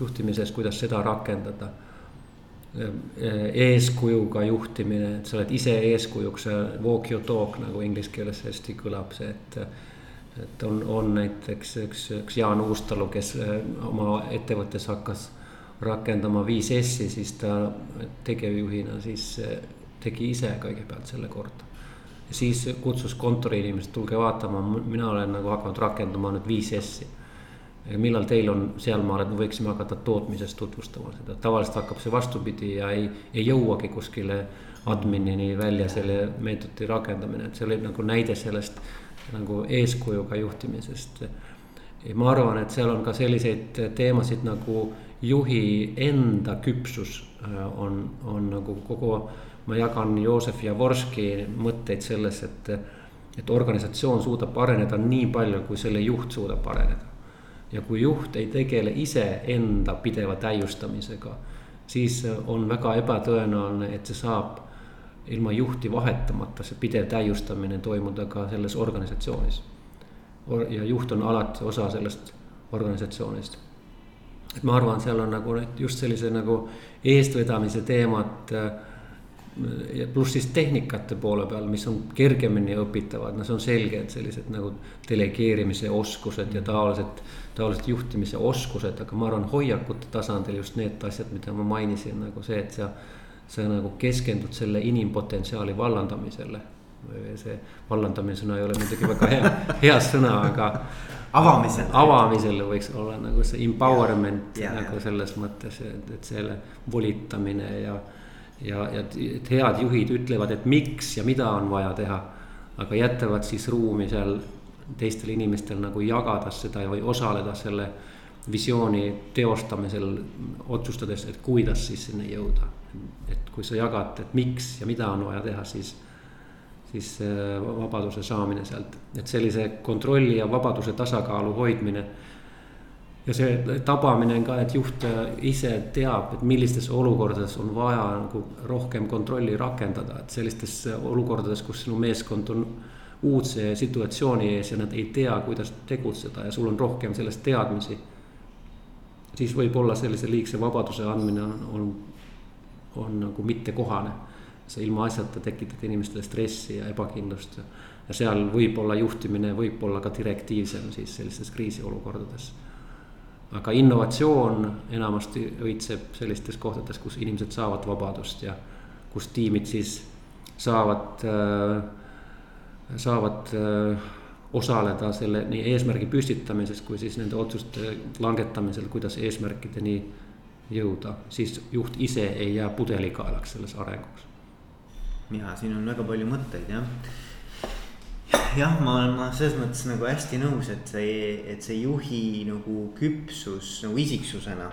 [0.00, 1.72] juhtimises, kuidas seda rakendada.
[3.64, 6.42] eeskujuga juhtimine, et sa oled ise eeskujuks,
[6.85, 9.57] walk your talk nagu inglise keeles hästi kõlab see, et
[10.42, 13.35] et on, on näiteks üks, üks Jaan Uustalu, kes
[13.88, 15.31] oma ettevõttes hakkas
[15.81, 17.70] rakendama 5S-i, siis ta
[18.25, 19.27] tegevjuhina siis
[20.01, 21.64] tegi ise kõigepealt selle korda.
[22.31, 27.07] siis kutsus kontoriinimesed, tulge vaatama, mina olen nagu hakanud rakendama nüüd 5S-i.
[27.96, 32.75] millal teil on sealmaal, et me võiksime hakata tootmises tutvustama seda, tavaliselt hakkab see vastupidi
[32.77, 34.40] ja ei, ei jõuagi kuskile
[34.87, 38.81] adminini välja selle meetodi rakendamine, et see oli nagu näide sellest
[39.33, 41.25] nagu eeskujuga juhtimisest.
[42.15, 48.51] ma arvan, et seal on ka selliseid teemasid nagu juhi enda küpsus äh, on, on
[48.51, 49.29] nagu kogu
[49.67, 52.71] ma jagan Joosef Javorski mõtteid selles, et,
[53.39, 57.15] et organisatsioon suudab areneda nii palju, kui selle juht suudab areneda.
[57.73, 61.33] ja kui juht ei tegele iseenda pideva täiustamisega,
[61.87, 64.61] siis on väga ebatõenäoline, et see saab
[65.29, 69.62] ilma juhti vahetamata, see pidev täiustamine toimuda ka selles organisatsioonis.
[70.69, 72.35] ja juht on alati osa sellest
[72.73, 73.59] organisatsioonist.
[74.57, 76.69] et ma arvan, seal on nagu just sellise nagu
[77.05, 78.71] eestvedamise teemat äh,
[79.95, 84.12] ja pluss siis tehnikate poole peal, mis on kergemini õpitavad, no see on selge, et
[84.12, 84.73] sellised nagu
[85.09, 87.23] delegeerimise oskused ja taolised,
[87.57, 92.45] taolised juhtimise oskused, aga ma arvan, hoiakute tasandil just need asjad, mida ma mainisin, nagu
[92.45, 92.91] see, et sa.
[93.48, 96.61] Sa nagu keskendud selle inimpotentsiaali vallandamisele.
[97.38, 97.54] see
[97.90, 99.50] vallandamine sõna ei ole muidugi väga hea,
[99.82, 100.70] hea sõna, aga.
[101.38, 101.88] avamisele.
[101.92, 105.04] avamisele võiks olla nagu see empowerment ja, ja, nagu ja.
[105.04, 106.59] selles mõttes, et, et selle
[106.92, 107.98] volitamine ja
[108.61, 109.04] ja, ja
[109.37, 112.20] et head juhid ütlevad, et miks ja mida on vaja teha.
[112.76, 114.35] aga jätavad siis ruumi seal
[115.00, 117.88] teistel inimestel nagu jagada seda või osaleda selle
[118.52, 120.18] visiooni teostamisel,
[120.68, 122.72] otsustades, et kuidas siis sinna jõuda.
[123.28, 125.96] et kui sa jagad, et miks ja mida on vaja teha, siis,
[126.92, 127.18] siis
[127.61, 132.04] vabaduse saamine sealt, et sellise kontrolli ja vabaduse tasakaalu hoidmine
[133.26, 135.04] ja see tabamine on ka, et juht
[135.42, 141.85] ise teab, et millistes olukordades on vaja nagu rohkem kontrolli rakendada, et sellistes olukordades, kus
[141.85, 142.66] sinu meeskond on
[143.26, 147.98] uudse situatsiooni ees ja nad ei tea, kuidas tegutseda ja sul on rohkem sellest teadmisi.
[149.37, 151.90] Siis võib-olla sellise liigse vabaduse andmine on, on,
[153.05, 154.11] on nagu mittekohane.
[154.66, 157.62] sa ilmaasjata tekitad inimestele stressi ja ebakindlust ja,
[158.09, 162.51] ja seal võib-olla juhtimine võib olla ka direktiivsem siis sellistes kriisiolukordades
[163.55, 168.57] aga innovatsioon enamasti õitseb sellistes kohtades, kus inimesed saavad vabadust ja
[169.12, 170.01] kus tiimid siis
[170.59, 174.09] saavad, äh, saavad äh,
[174.57, 177.92] osaleda selle nii eesmärgi püstitamises kui siis nende otsuste
[178.23, 179.97] langetamisel, kuidas eesmärkideni
[180.73, 184.27] jõuda, siis juht ise ei jää pudelikaelaks selles arengus.
[185.31, 186.85] ja siin on väga palju mõtteid jah
[188.57, 192.88] jah, ma olen, ma selles mõttes nagu hästi nõus, et see, et see juhi nagu
[192.99, 194.71] küpsus nagu isiksusena.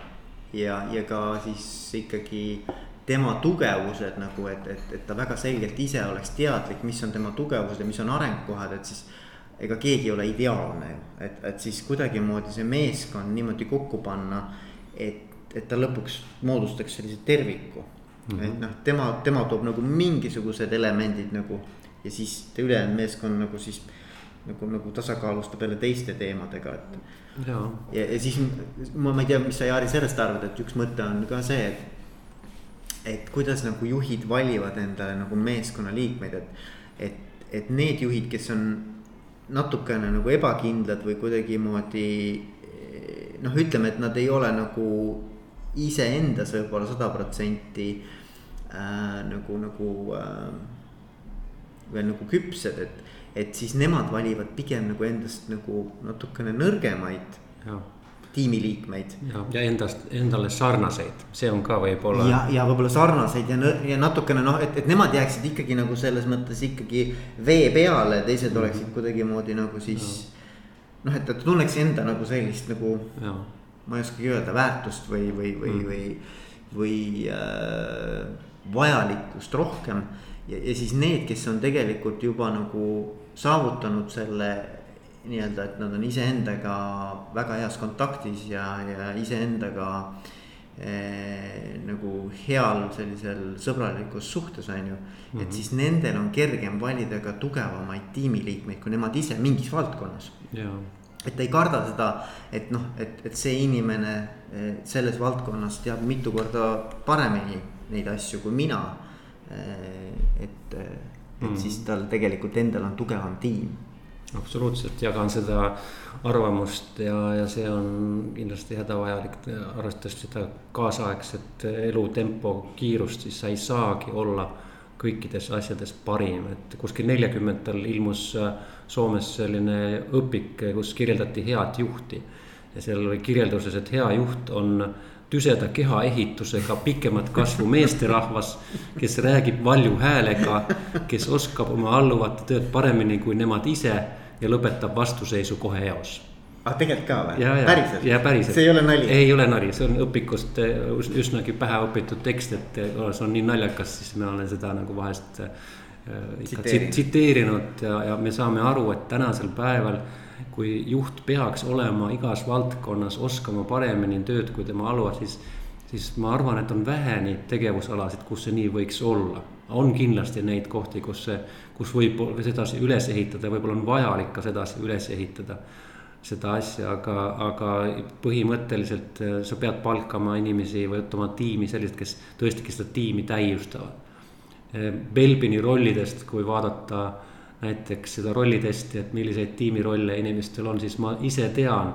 [0.54, 1.66] ja, ja ka siis
[1.98, 2.64] ikkagi
[3.06, 7.34] tema tugevused nagu, et, et, et ta väga selgelt ise oleks teadlik, mis on tema
[7.36, 9.06] tugevused ja mis on arengukohad, et siis.
[9.64, 14.44] Ega keegi ei ole ideaalne ju, et, et siis kuidagimoodi see meeskond niimoodi kokku panna,
[14.96, 18.40] et, et ta lõpuks moodustaks sellise terviku mm.
[18.40, 18.44] -hmm.
[18.46, 21.62] et noh, tema, tema toob nagu mingisugused elemendid nagu
[22.04, 23.82] ja siis ülejäänud meeskond nagu siis
[24.46, 27.00] nagu, nagu tasakaalustab jälle teiste teemadega, et.
[27.48, 28.40] ja, ja, ja siis
[28.96, 31.68] ma, ma ei tea, mis sa Jaari sellest arvad, et üks mõte on ka see,
[31.68, 31.86] et.
[33.06, 36.66] et kuidas nagu juhid valivad endale nagu meeskonnaliikmeid, et,
[37.00, 38.68] et, et need juhid, kes on
[39.50, 42.10] natukene nagu ebakindlad või kuidagimoodi.
[43.44, 44.88] noh, ütleme, et nad ei ole nagu
[45.76, 47.88] iseendas võib-olla sada protsenti
[48.72, 50.54] äh, nagu, nagu äh,
[51.94, 53.02] veel nagu küpsed, et.
[53.36, 57.40] et siis nemad valivad pigem nagu endast nagu natukene nõrgemaid
[58.34, 59.16] tiimiliikmeid.
[59.34, 62.26] ja, ja endast, endale sarnaseid, see on ka võib-olla.
[62.30, 66.26] ja, ja võib-olla sarnaseid ja, ja natukene noh, et, et nemad jääksid ikkagi nagu selles
[66.30, 67.06] mõttes ikkagi
[67.46, 70.10] vee peale, teised oleksid kuidagimoodi nagu siis.
[71.04, 75.54] noh, et, et tunneks enda nagu sellist nagu, ma ei oskagi öelda, väärtust või, või,
[75.62, 76.04] või mm., või,
[76.74, 78.28] või äh,
[78.74, 80.02] vajalikkust rohkem.
[80.48, 82.88] ja, ja siis need, kes on tegelikult juba nagu
[83.36, 84.54] saavutanud selle
[85.24, 86.78] nii-öelda, et nad on iseendaga
[87.36, 89.90] väga heas kontaktis ja, ja iseendaga
[90.78, 95.06] eh, nagu heal sellisel sõbralikus suhtes on ju mm.
[95.34, 95.42] -hmm.
[95.42, 100.32] et siis nendel on kergem valida ka tugevamaid tiimiliikmeid, kui nemad ise mingis valdkonnas.
[101.26, 106.32] et ei karda seda, et noh, et, et see inimene eh, selles valdkonnas teab mitu
[106.32, 108.98] korda paremini neid asju kui mina.
[109.52, 110.12] Eh,
[110.44, 111.58] et, et mm -hmm.
[111.58, 113.70] siis tal tegelikult endal on tugevam tiim
[114.38, 115.76] absoluutselt jagan seda
[116.24, 119.40] arvamust ja, ja see on kindlasti hädavajalik,
[119.78, 124.48] arvestades seda kaasaegset elutempo kiirust, siis sa ei saagi olla
[125.04, 128.30] kõikides asjades parim, et kuskil neljakümnendatel ilmus
[128.94, 132.22] Soomes selline õpik, kus kirjeldati head juhti.
[132.76, 134.94] ja seal oli kirjelduses, et hea juht on
[135.30, 138.58] tüseda kehaehitusega pikemat kasvu meesterahvas,
[139.00, 140.62] kes räägib valju häälega,
[141.08, 143.96] kes oskab oma alluvate tööd paremini kui nemad ise
[144.44, 146.20] ja lõpetab vastuseisu kohe eos
[146.64, 147.46] ah, tegelikult ka või?
[147.68, 148.08] päriselt?
[148.08, 148.56] ja päriselt.
[148.56, 149.08] see ei ole nali?
[149.12, 150.90] ei ole nali, see on õpikust eh,
[151.24, 154.96] üsnagi pähe õpitud tekst, et eh, see on nii naljakas, siis ma olen seda nagu
[154.98, 155.72] vahest äh,
[156.44, 160.02] ikka tsiteerinud ja, ja me saame aru, et tänasel päeval.
[160.54, 165.40] kui juht peaks olema igas valdkonnas, oskama paremini tööd kui tema aluvad, siis,
[165.90, 169.42] siis ma arvan, et on vähe neid tegevusalasid, kus see nii võiks olla.
[169.70, 171.28] On kindlasti neid kohti, kus
[171.78, 175.58] kus võib sedasi üles ehitada, võib-olla on vajalik ka sedasi üles ehitada
[176.24, 177.16] seda asja, aga,
[177.50, 177.70] aga
[178.24, 183.26] põhimõtteliselt äh, sa pead palkama inimesi või võtma tiimi sellised, kes tõesti, kes seda tiimi
[183.28, 183.98] täiustavad.
[184.72, 187.02] Äh, Belbini rollidest, kui vaadata
[187.64, 191.94] näiteks seda rollitesti, et milliseid tiimirolle inimestel on, siis ma ise tean.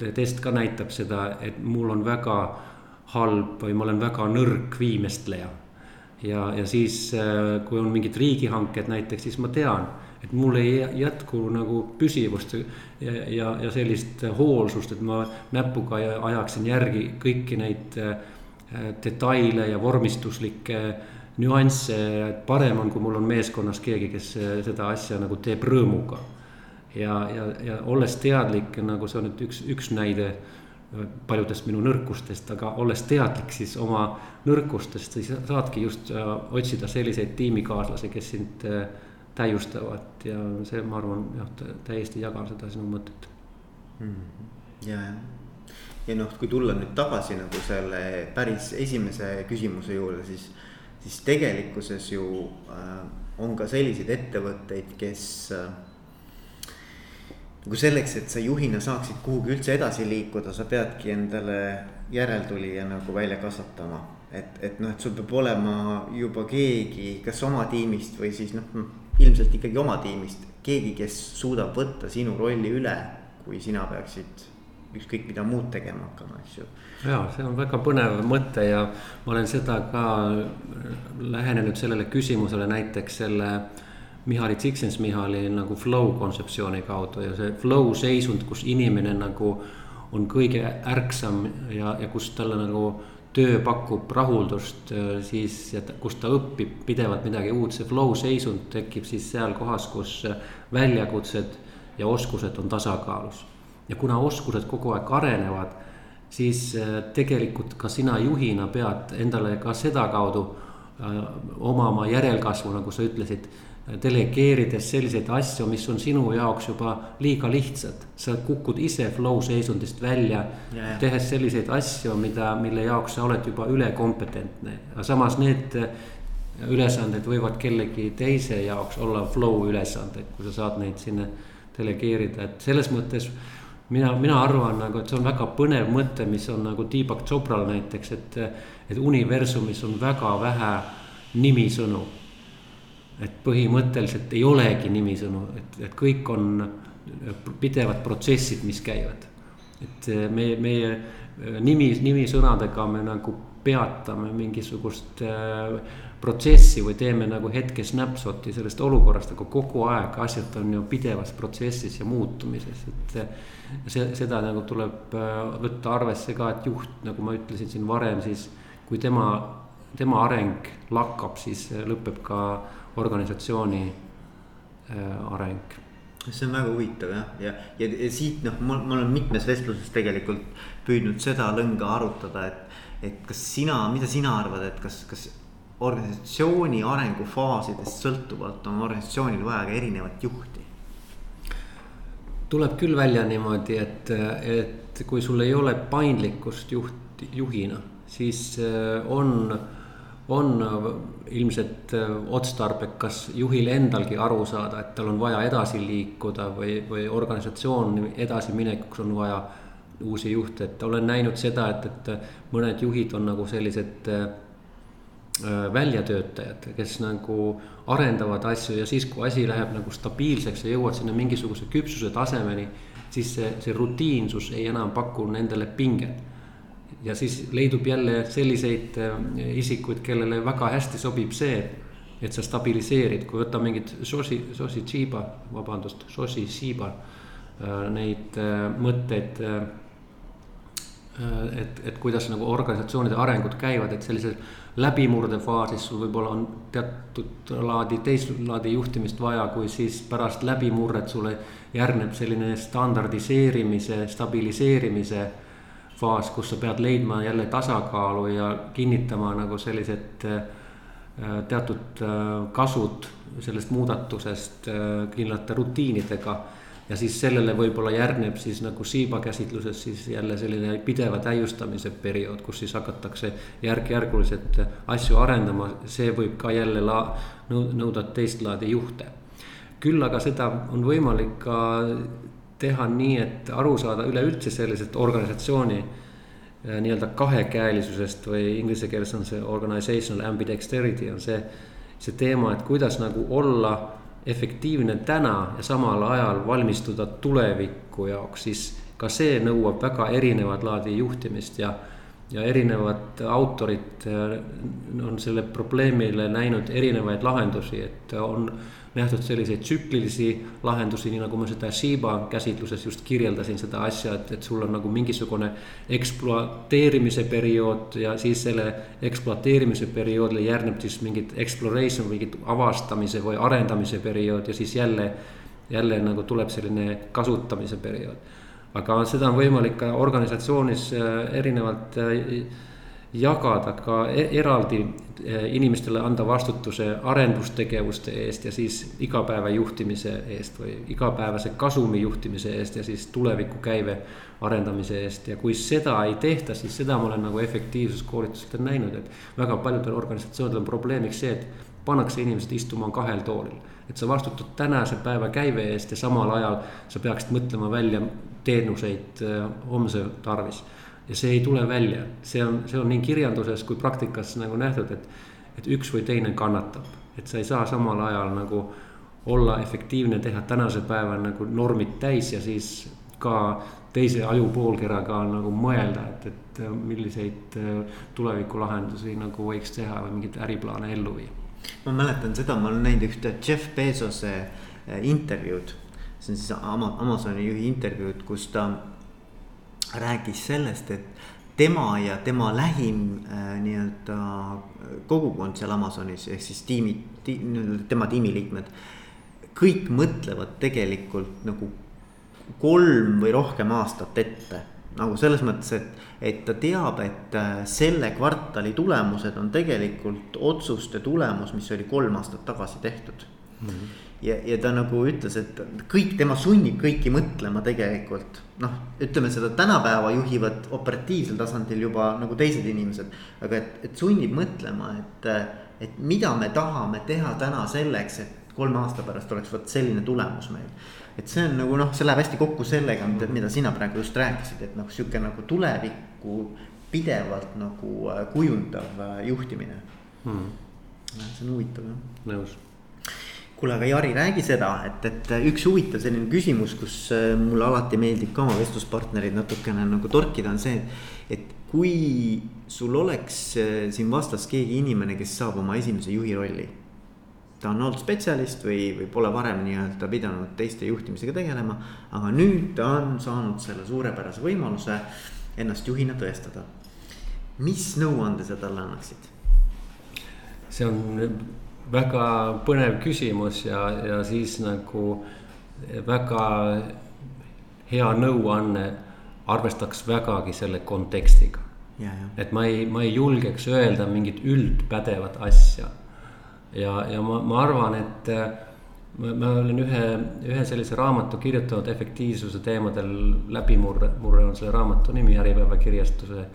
[0.00, 2.36] test ka näitab seda, et mul on väga
[3.12, 5.48] halb või ma olen väga nõrk viimestleja
[6.22, 9.86] ja, ja siis, äh, kui on mingid riigihanked näiteks, siis ma tean,
[10.24, 12.54] et mul ei jätku nagu püsivust
[13.00, 15.22] ja, ja, ja sellist hoolsust, et ma
[15.56, 18.18] näpuga ajaksin järgi kõiki neid äh,
[19.02, 20.82] detaile ja vormistuslikke
[21.40, 21.96] nüansse,
[22.28, 26.20] et parem on, kui mul on meeskonnas keegi, kes äh, seda asja nagu teeb rõõmuga.
[26.94, 30.34] ja, ja, ja olles teadlik, nagu see on nüüd üks, üks näide
[31.26, 34.04] paljudest minu nõrkustest, aga olles teadlik siis oma
[34.46, 38.88] nõrkustest, siis saadki just äh, otsida selliseid tiimikaaslasi, kes sind äh,
[39.38, 40.24] täiustavad.
[40.26, 41.52] Ja see, ma arvan, jah,
[41.86, 43.28] täiesti jagan seda sinu mõtet.
[44.00, 44.48] Mm.
[44.88, 45.74] ja, ja,
[46.08, 48.00] ja noh, kui tulla nüüd tagasi nagu selle
[48.32, 50.46] päris esimese küsimuse juurde, siis,
[51.04, 52.24] siis tegelikkuses ju
[52.72, 53.02] äh,
[53.40, 55.22] on ka selliseid ettevõtteid, kes
[55.54, 55.68] äh,
[57.64, 61.60] nagu selleks, et sa juhina saaksid kuhugi üldse edasi liikuda, sa peadki endale
[62.12, 64.00] järeltulija nagu välja kasvatama.
[64.32, 68.68] et, et noh, et sul peab olema juba keegi, kas oma tiimist või siis noh,
[69.18, 70.46] ilmselt ikkagi oma tiimist.
[70.62, 72.96] keegi, kes suudab võtta sinu rolli üle,
[73.44, 74.48] kui sina peaksid
[74.96, 76.64] ükskõik mida muud tegema hakkama, eks ju.
[77.06, 78.82] ja see on väga põnev mõte ja
[79.24, 80.04] ma olen seda ka
[81.20, 83.50] lähenenud sellele küsimusele näiteks selle
[84.30, 89.56] Mihhail Csikszentmihalyi nagu flow kontseptsiooni kaudu ja see flow seisund, kus inimene nagu
[90.12, 92.84] on kõige ärksam ja, ja kus talle nagu
[93.34, 94.90] töö pakub rahuldust,
[95.22, 95.56] siis
[96.02, 100.14] kus ta õpib pidevalt midagi uut, see flow seisund tekib siis seal kohas, kus
[100.74, 101.58] väljakutsed
[101.98, 103.46] ja oskused on tasakaalus.
[103.88, 105.70] ja kuna oskused kogu aeg arenevad,
[106.30, 111.16] siis äh, tegelikult ka sina juhina pead endale ka sedakaudu äh,
[111.58, 113.48] omama järelkasvu, nagu sa ütlesid
[114.02, 118.06] delegeerides selliseid asju, mis on sinu jaoks juba liiga lihtsad.
[118.16, 120.44] sa kukud ise flow seisundist välja,
[121.00, 124.72] tehes selliseid asju, mida, mille jaoks sa oled juba ülekompetentne.
[124.94, 125.76] aga samas need
[126.68, 131.26] ülesanded võivad kellegi teise jaoks olla flow ülesanded, kui sa saad neid sinna
[131.78, 133.30] delegeerida, et selles mõttes
[133.88, 137.66] mina, mina arvan nagu, et see on väga põnev mõte, mis on nagu Deepak Chopral
[137.70, 138.40] näiteks, et,
[138.90, 140.72] et universumis on väga vähe
[141.40, 142.04] nimisõnu
[143.20, 146.62] et põhimõtteliselt ei olegi nimisõnu, et, et kõik on
[147.60, 149.28] pidevad protsessid, mis käivad.
[149.80, 150.90] et meie, meie
[151.60, 155.80] nimi, nimisõnadega me nagu peatame mingisugust äh,
[156.20, 161.32] protsessi või teeme nagu hetke snapshot'i sellest olukorrast, aga kogu aeg asjad on ju pidevas
[161.36, 163.16] protsessis ja muutumises, et.
[163.86, 165.14] see, seda nagu tuleb
[165.62, 168.48] võtta arvesse ka, et juht, nagu ma ütlesin siin varem, siis
[168.88, 169.30] kui tema,
[169.96, 172.40] tema areng lakkab, siis lõpeb ka
[173.00, 173.84] organisatsiooni
[175.30, 175.78] areng
[176.28, 179.46] see on väga huvitav jah, ja, ja, ja, ja siit noh, ma, ma olen mitmes
[179.48, 180.42] vestluses tegelikult
[180.86, 182.80] püüdnud seda lõnga arutada, et.
[183.00, 185.30] et kas sina, mida sina arvad, et kas, kas
[185.80, 190.66] organisatsiooni arengufaasidest sõltuvalt on organisatsioonil vaja ka erinevat juhti?
[192.50, 197.78] tuleb küll välja niimoodi, et, et kui sul ei ole paindlikkust juht, juhina,
[198.10, 199.06] siis äh,
[200.30, 206.50] on on ilmselt äh, otstarbekas juhil endalgi aru saada, et tal on vaja edasi liikuda
[206.56, 209.40] või, või organisatsioon edasiminekuks on vaja
[210.04, 214.28] uusi juhte, et olen näinud seda, et, et mõned juhid on nagu sellised äh,
[215.72, 217.52] väljatöötajad, kes nagu
[217.90, 222.66] arendavad asju ja siis, kui asi läheb nagu stabiilseks ja jõuad sinna mingisuguse küpsuse tasemeni,
[223.10, 226.29] siis see, see rutiinsus ei enam paku nendele pinget
[227.04, 231.60] ja siis leidub jälle selliseid äh, isikuid, kellele väga hästi sobib see,
[232.22, 236.90] et sa stabiliseerid, kui võtta mingit Shoshi, Shoshi Chiba, vabandust, Shoshi Shiba,
[237.60, 239.46] äh, neid äh, mõtteid.
[241.20, 244.38] et, et kuidas nagu organisatsioonide arengud käivad, et sellises
[244.80, 251.34] läbimurdefaasis sul võib-olla on teatud laadi, teist laadi juhtimist vaja, kui siis pärast läbimurret sulle
[251.74, 255.26] järgneb selline standardiseerimise, stabiliseerimise
[256.00, 260.40] faas, kus sa pead leidma jälle tasakaalu ja kinnitama nagu sellised äh,
[261.48, 263.08] teatud äh, kasud
[263.40, 266.40] sellest muudatusest äh, kindlate rutiinidega.
[266.90, 272.40] ja siis sellele võib-olla järgneb siis nagu Shiba käsitluses siis jälle selline pideva täiustamise periood,
[272.42, 273.32] kus siis hakatakse
[273.62, 277.14] järk-järguliselt asju arendama, see võib ka jälle la-,
[277.50, 279.06] nõuda teist laadi juhte.
[279.80, 281.60] küll aga seda on võimalik ka
[282.60, 289.24] teha nii, et aru saada üleüldse sellisest organisatsiooni äh, nii-öelda kahekäelisusest või inglise keeles on
[289.28, 291.40] see organizational ambidexterity on see,
[291.98, 293.74] see teema, et kuidas nagu olla
[294.26, 298.66] efektiivne täna ja samal ajal valmistuda tuleviku jaoks, siis
[299.00, 301.74] ka see nõuab väga erinevat laadi juhtimist ja
[302.30, 304.38] ja erinevad autorid äh,
[305.06, 308.52] on selle probleemile näinud erinevaid lahendusi, et on
[308.94, 314.32] nähtud selliseid tsüklilisi lahendusi, nii nagu ma seda Shiba käsitluses just kirjeldasin seda asja, et,
[314.34, 315.50] et sul on nagu mingisugune
[315.88, 318.66] ekspluateerimise periood ja siis selle
[319.02, 325.12] ekspluateerimise perioodile järgneb siis mingit exploration, mingit avastamise või arendamise periood ja siis jälle,
[325.70, 328.16] jälle nagu tuleb selline kasutamise periood.
[328.74, 332.18] aga seda on võimalik ka organisatsioonis äh, erinevalt äh,
[333.12, 334.80] jagada ka e-, eraldi
[335.24, 342.54] e, inimestele anda vastutuse arendustegevuste eest ja siis igapäeva juhtimise eest või igapäevase kasumi juhtimise
[342.58, 343.96] eest ja siis tulevikukäive
[344.40, 349.10] arendamise eest ja kui seda ei tehta, siis seda ma olen nagu efektiivsuskoolitustel näinud, et
[349.38, 353.58] väga paljudel organisatsioonidel on probleemiks see, et pannakse inimesed istuma kahel toolil.
[353.90, 358.00] et sa vastutad tänase päeva käive eest ja samal ajal sa peaksid mõtlema välja
[358.44, 360.62] teenuseid e, homse tarvis
[361.10, 364.92] ja see ei tule välja, see on, see on nii kirjanduses kui praktikas nagu nähtud,
[364.94, 365.08] et,
[365.58, 366.86] et üks või teine kannatab,
[367.18, 368.62] et sa ei saa samal ajal nagu
[369.26, 373.34] olla efektiivne, teha tänase päeva nagu normid täis ja siis ka
[373.92, 380.92] teise ajupoolkeraga nagu mõelda, et, et milliseid äh, tulevikulahendusi nagu võiks teha või mingeid äriplaane
[380.94, 381.34] ellu viia.
[381.84, 385.74] ma mäletan seda, ma olen näinud ühte Jeff Bezose äh, intervjuud,
[386.20, 388.68] see on siis Amazoni juhi intervjuud, kus ta
[389.94, 391.06] rääkis sellest, et
[391.56, 394.16] tema ja tema lähim äh, nii-öelda
[395.06, 397.36] kogukond seal Amazonis ehk siis tiimi ti,,
[397.88, 398.70] tema tiimiliikmed.
[399.60, 401.68] kõik mõtlevad tegelikult nagu
[402.62, 404.62] kolm või rohkem aastat ette.
[404.96, 411.00] nagu selles mõttes, et, et ta teab, et äh, selle kvartali tulemused on tegelikult otsuste
[411.00, 413.26] tulemus, mis oli kolm aastat tagasi tehtud
[413.60, 413.68] mm.
[413.68, 418.42] -hmm ja, ja ta nagu ütles, et kõik tema sunnib kõiki mõtlema tegelikult.
[418.60, 423.06] noh, ütleme seda tänapäeva juhivad operatiivsel tasandil juba nagu teised inimesed.
[423.40, 425.30] aga et, et sunnib mõtlema, et,
[425.80, 430.50] et mida me tahame teha täna selleks, et kolme aasta pärast oleks vot selline tulemus
[430.50, 430.68] meil.
[431.18, 434.62] et see on nagu noh, see läheb hästi kokku sellega, mida sina praegu just rääkisid,
[434.68, 436.40] et noh, sihuke nagu tulevikku
[436.90, 439.76] pidevalt nagu äh, kujundav äh, juhtimine
[440.24, 440.50] hmm..
[441.16, 442.02] see on huvitav jah.
[442.26, 442.56] nõus
[443.60, 447.98] kuule, aga Jari, räägi seda, et, et üks huvitav selline küsimus, kus äh, mulle alati
[448.00, 450.78] meeldib ka oma vestluspartnereid natukene nagu torkida, on see,
[451.28, 452.40] et kui
[452.72, 456.68] sul oleks äh, siin vastas keegi inimene, kes saab oma esimese juhi rolli.
[457.60, 461.74] ta on olnud spetsialist või, või pole varem nii-öelda pidanud teiste juhtimisega tegelema,
[462.16, 464.96] aga nüüd ta on saanud selle suurepärase võimaluse
[465.60, 466.64] ennast juhina tõestada.
[467.58, 469.28] mis nõuande sa talle annaksid?
[470.70, 471.28] see on
[471.92, 472.24] väga
[472.66, 475.24] põnev küsimus ja, ja siis nagu
[476.06, 476.44] väga
[477.90, 478.84] hea nõuanne
[479.50, 481.66] arvestaks vägagi selle kontekstiga.
[482.36, 485.86] et ma ei, ma ei julgeks öelda mingit üldpädevat asja.
[486.72, 488.30] ja, ja ma, ma arvan, et
[489.18, 490.04] ma, ma olen ühe,
[490.48, 493.10] ühe sellise raamatu kirjutanud efektiivsuse teemadel
[493.48, 496.46] läbimurre, murre on selle raamatu nimi, Äripäeva kirjastuse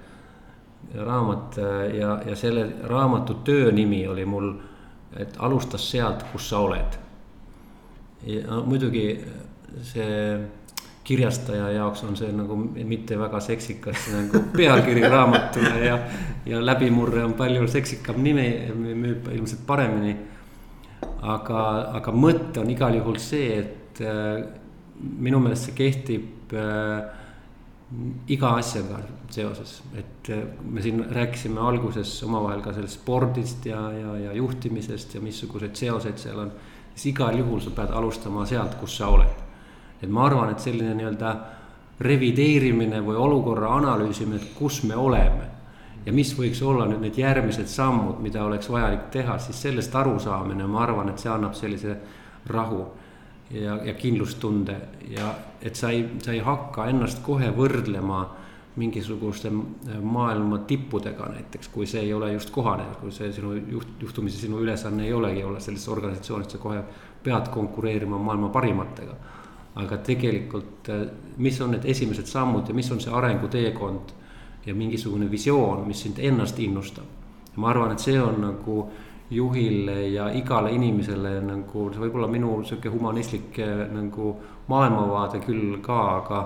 [0.95, 1.57] raamat
[1.93, 4.53] ja, ja selle raamatu töönimi oli mul
[5.19, 7.01] et alustas sealt, kus sa oled.
[8.25, 9.07] ja muidugi
[9.85, 10.39] see
[11.05, 15.99] kirjastaja jaoks on see nagu mitte väga seksikas nagu pealkiri raamatule ja,
[16.45, 20.15] ja läbimurre on palju seksikam nimi, müüb ilmselt paremini.
[21.21, 21.61] aga,
[21.99, 24.45] aga mõte on igal juhul see, et äh,
[24.95, 27.24] minu meelest see kehtib äh,
[28.27, 34.15] iga asjaga seoses, et äh, me siin rääkisime alguses omavahel ka sellest spordist ja, ja,
[34.17, 36.51] ja juhtimisest ja missuguseid seoseid seal on.
[36.95, 39.43] siis igal juhul sa pead alustama sealt, kus sa oled.
[40.01, 41.35] et ma arvan, et selline nii-öelda
[41.99, 45.49] revideerimine või olukorra analüüsimine, et kus me oleme.
[46.05, 50.67] ja mis võiks olla nüüd need järgmised sammud, mida oleks vajalik teha, siis sellest arusaamine,
[50.67, 51.97] ma arvan, et see annab sellise
[52.49, 52.85] rahu
[53.51, 54.75] ja, ja kindlustunde
[55.09, 58.25] ja et sa ei, sa ei hakka ennast kohe võrdlema
[58.75, 59.51] mingisuguste
[60.01, 64.59] maailma tippudega näiteks, kui see ei ole just kohane, kui see sinu juht, juhtumisi sinu
[64.59, 66.81] ülesanne ei olegi olla sellises organisatsioonis, sa kohe
[67.23, 69.15] pead konkureerima maailma parimatega.
[69.75, 70.87] aga tegelikult,
[71.37, 74.13] mis on need esimesed sammud ja mis on see arenguteekond
[74.65, 77.03] ja mingisugune visioon, mis sind ennast innustab.
[77.55, 82.27] ma arvan, et see on nagu äh, juhile ja igale inimesele nagu, see võib olla
[82.29, 84.35] minu sihuke humanistlik eh, nagu
[84.69, 86.41] maailmavaade küll ka, aga.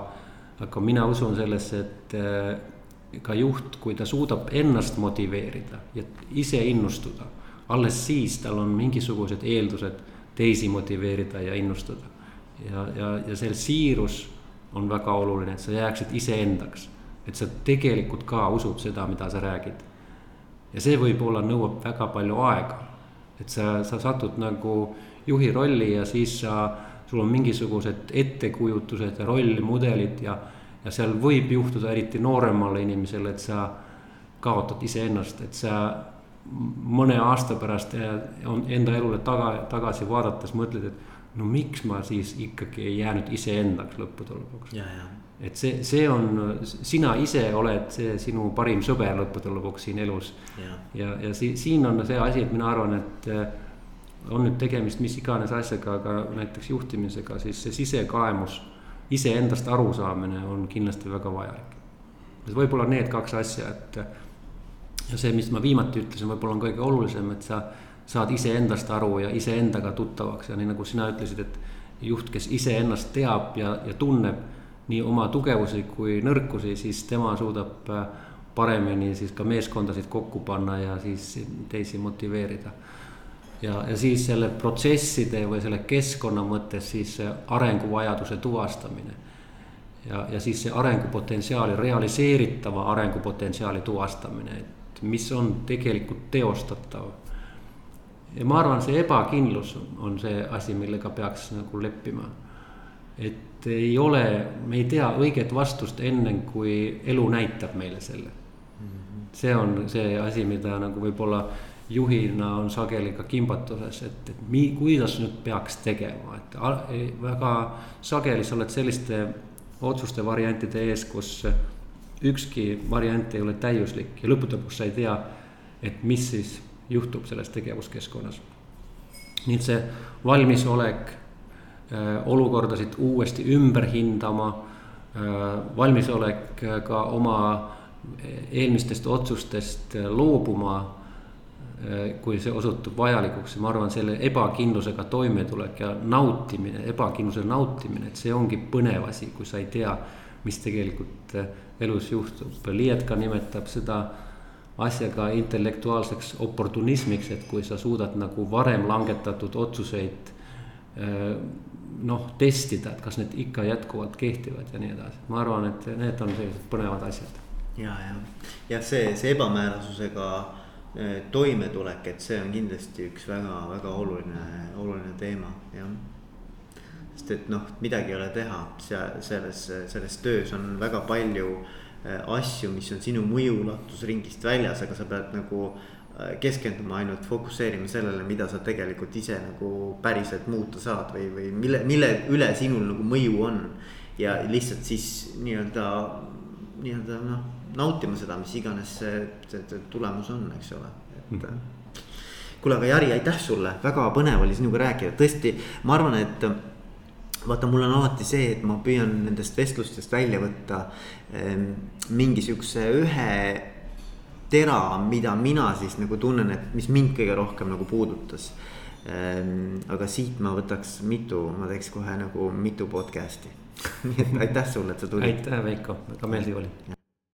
[0.60, 6.62] aga mina usun sellesse, et eh, ka juht, kui ta suudab ennast motiveerida ja ise
[6.64, 7.24] innustuda.
[7.68, 10.00] alles siis tal on mingisugused eeldused
[10.34, 12.08] teisi motiveerida ja innustada.
[12.70, 14.28] ja, ja, ja see siirus
[14.72, 16.88] on väga oluline, et sa jääksid iseendaks.
[17.26, 19.89] et sa tegelikult ka usud seda, mida sa räägid
[20.72, 22.78] ja see võib-olla nõuab väga palju aega.
[23.40, 24.94] et sa, sa satud nagu
[25.26, 26.70] juhi rolli ja siis sa,
[27.06, 30.36] sul on mingisugused ettekujutused ja rollmudelid ja.
[30.84, 33.70] ja seal võib juhtuda eriti nooremale inimesele, et sa
[34.40, 35.80] kaotad iseennast, et sa
[36.50, 37.96] mõne aasta pärast
[38.48, 43.32] on enda elule taga, tagasi vaadates mõtled, et no miks ma siis ikkagi ei jäänud
[43.32, 44.76] iseendaks lõppude lõpuks.
[44.76, 45.08] ja, ja
[45.40, 50.34] et see, see on, sina ise oled see sinu parim sõber lõppude lõpuks siin elus.
[50.60, 53.46] ja, ja, ja si, siin on see asi, et mina arvan, et äh,
[54.28, 58.60] on nüüd tegemist mis iganes asjaga, aga näiteks juhtimisega, siis see sisekaemus,
[59.10, 61.76] iseendast arusaamine on kindlasti väga vajalik.
[62.54, 63.96] võib-olla need kaks asja, et
[65.10, 67.62] ja see, mis ma viimati ütlesin, võib-olla on kõige olulisem, et sa
[68.10, 71.58] saad iseendast aru ja iseendaga tuttavaks ja nii nagu sina ütlesid, et
[72.02, 74.59] juht, kes iseennast teab ja, ja tunneb
[74.90, 78.06] nii oma tugevusi kui nõrkusi, siis tema suudab äh,
[78.54, 82.70] paremini siis ka meeskondasid kokku panna ja siis teisi motiveerida.
[83.62, 89.14] ja, ja siis selle protsesside või selle keskkonna mõttes siis arenguvajaduse tuvastamine.
[90.10, 97.04] ja, ja siis see arengupotentsiaali, realiseeritava arengupotentsiaali tuvastamine, et mis on tegelikult teostatav.
[98.34, 102.28] ja ma arvan, see ebakindlus on see asi, millega peaks nagu leppima.
[103.20, 104.22] Et ei ole,
[104.66, 108.30] me ei tea õiget vastust enne, kui elu näitab meile selle.
[109.32, 111.44] see on see asi, mida nagu võib-olla
[111.90, 116.56] juhina on sageli ka kimbatuses, et, et mi-, kuidas nüüd peaks tegema, et
[117.22, 117.52] väga
[118.02, 119.20] sageli sa oled selliste
[119.80, 121.46] otsuste variantide ees, kus
[122.24, 125.14] ükski variant ei ole täiuslik ja lõppude lõpuks sa ei tea,
[125.82, 126.58] et mis siis
[126.90, 128.40] juhtub selles tegevuskeskkonnas.
[129.46, 129.78] nii et see
[130.24, 131.14] valmisolek
[132.26, 134.48] olukordasid uuesti ümber hindama,
[135.16, 137.70] äh, valmisolek äh, ka oma
[138.52, 140.96] eelmistest otsustest loobuma,
[142.20, 148.20] kui see osutub vajalikuks ja ma arvan, selle ebakindlusega toimetulek ja nautimine, ebakindluse nautimine, et
[148.20, 149.92] see ongi põnev asi, kui sa ei tea,
[150.44, 151.36] mis tegelikult
[151.80, 152.68] elus juhtub.
[152.72, 154.00] Lietka nimetab seda
[154.80, 160.32] asja ka intellektuaalseks oportunismiks, et kui sa suudad nagu varem langetatud otsuseid
[162.06, 165.24] noh, testida, et kas need ikka jätkuvalt kehtivad ja nii edasi.
[165.28, 167.42] ma arvan, et need on sellised põnevad asjad.
[167.78, 168.14] ja, ja,
[168.68, 170.30] jah, see, see ebamäärasusega
[171.30, 175.90] toimetulek, et see on kindlasti üks väga-väga oluline, oluline teema, jah
[177.20, 179.62] sest et noh, midagi ei ole teha, seal selles,
[179.92, 181.52] selles töös on väga palju
[182.32, 185.66] asju, mis on sinu mõjuulatusringist väljas, aga sa pead nagu
[186.40, 189.70] keskenduma ainult fokusseerima sellele, mida sa tegelikult ise nagu
[190.02, 193.62] päriselt muuta saad või, või mille, mille üle sinul nagu mõju on.
[194.20, 195.04] ja lihtsalt siis
[195.40, 195.84] nii-öelda,
[196.82, 197.44] nii-öelda noh,
[197.76, 201.62] nautima seda, mis iganes see, see, see tulemus on, eks ole, et mm.
[202.60, 205.54] kuule, aga Jari, aitäh sulle, väga põnev oli sinuga rääkida, tõesti,
[205.88, 206.44] ma arvan, et
[207.46, 210.84] vaata, mul on alati see, et ma püüan nendest vestlustest välja võtta
[211.32, 211.70] ähm,
[212.12, 213.30] mingi sihukese ühe
[214.50, 218.50] tera, mida mina siis nagu tunnen, et mis mind kõige rohkem nagu puudutas.
[219.08, 223.48] Ehm, aga siit ma võtaks mitu, ma teeks kohe nagu mitu podcast'i
[224.08, 225.28] nii et aitäh sulle, et sa tulid.
[225.40, 226.99] aitäh, Veiko, väga meeldiv oli.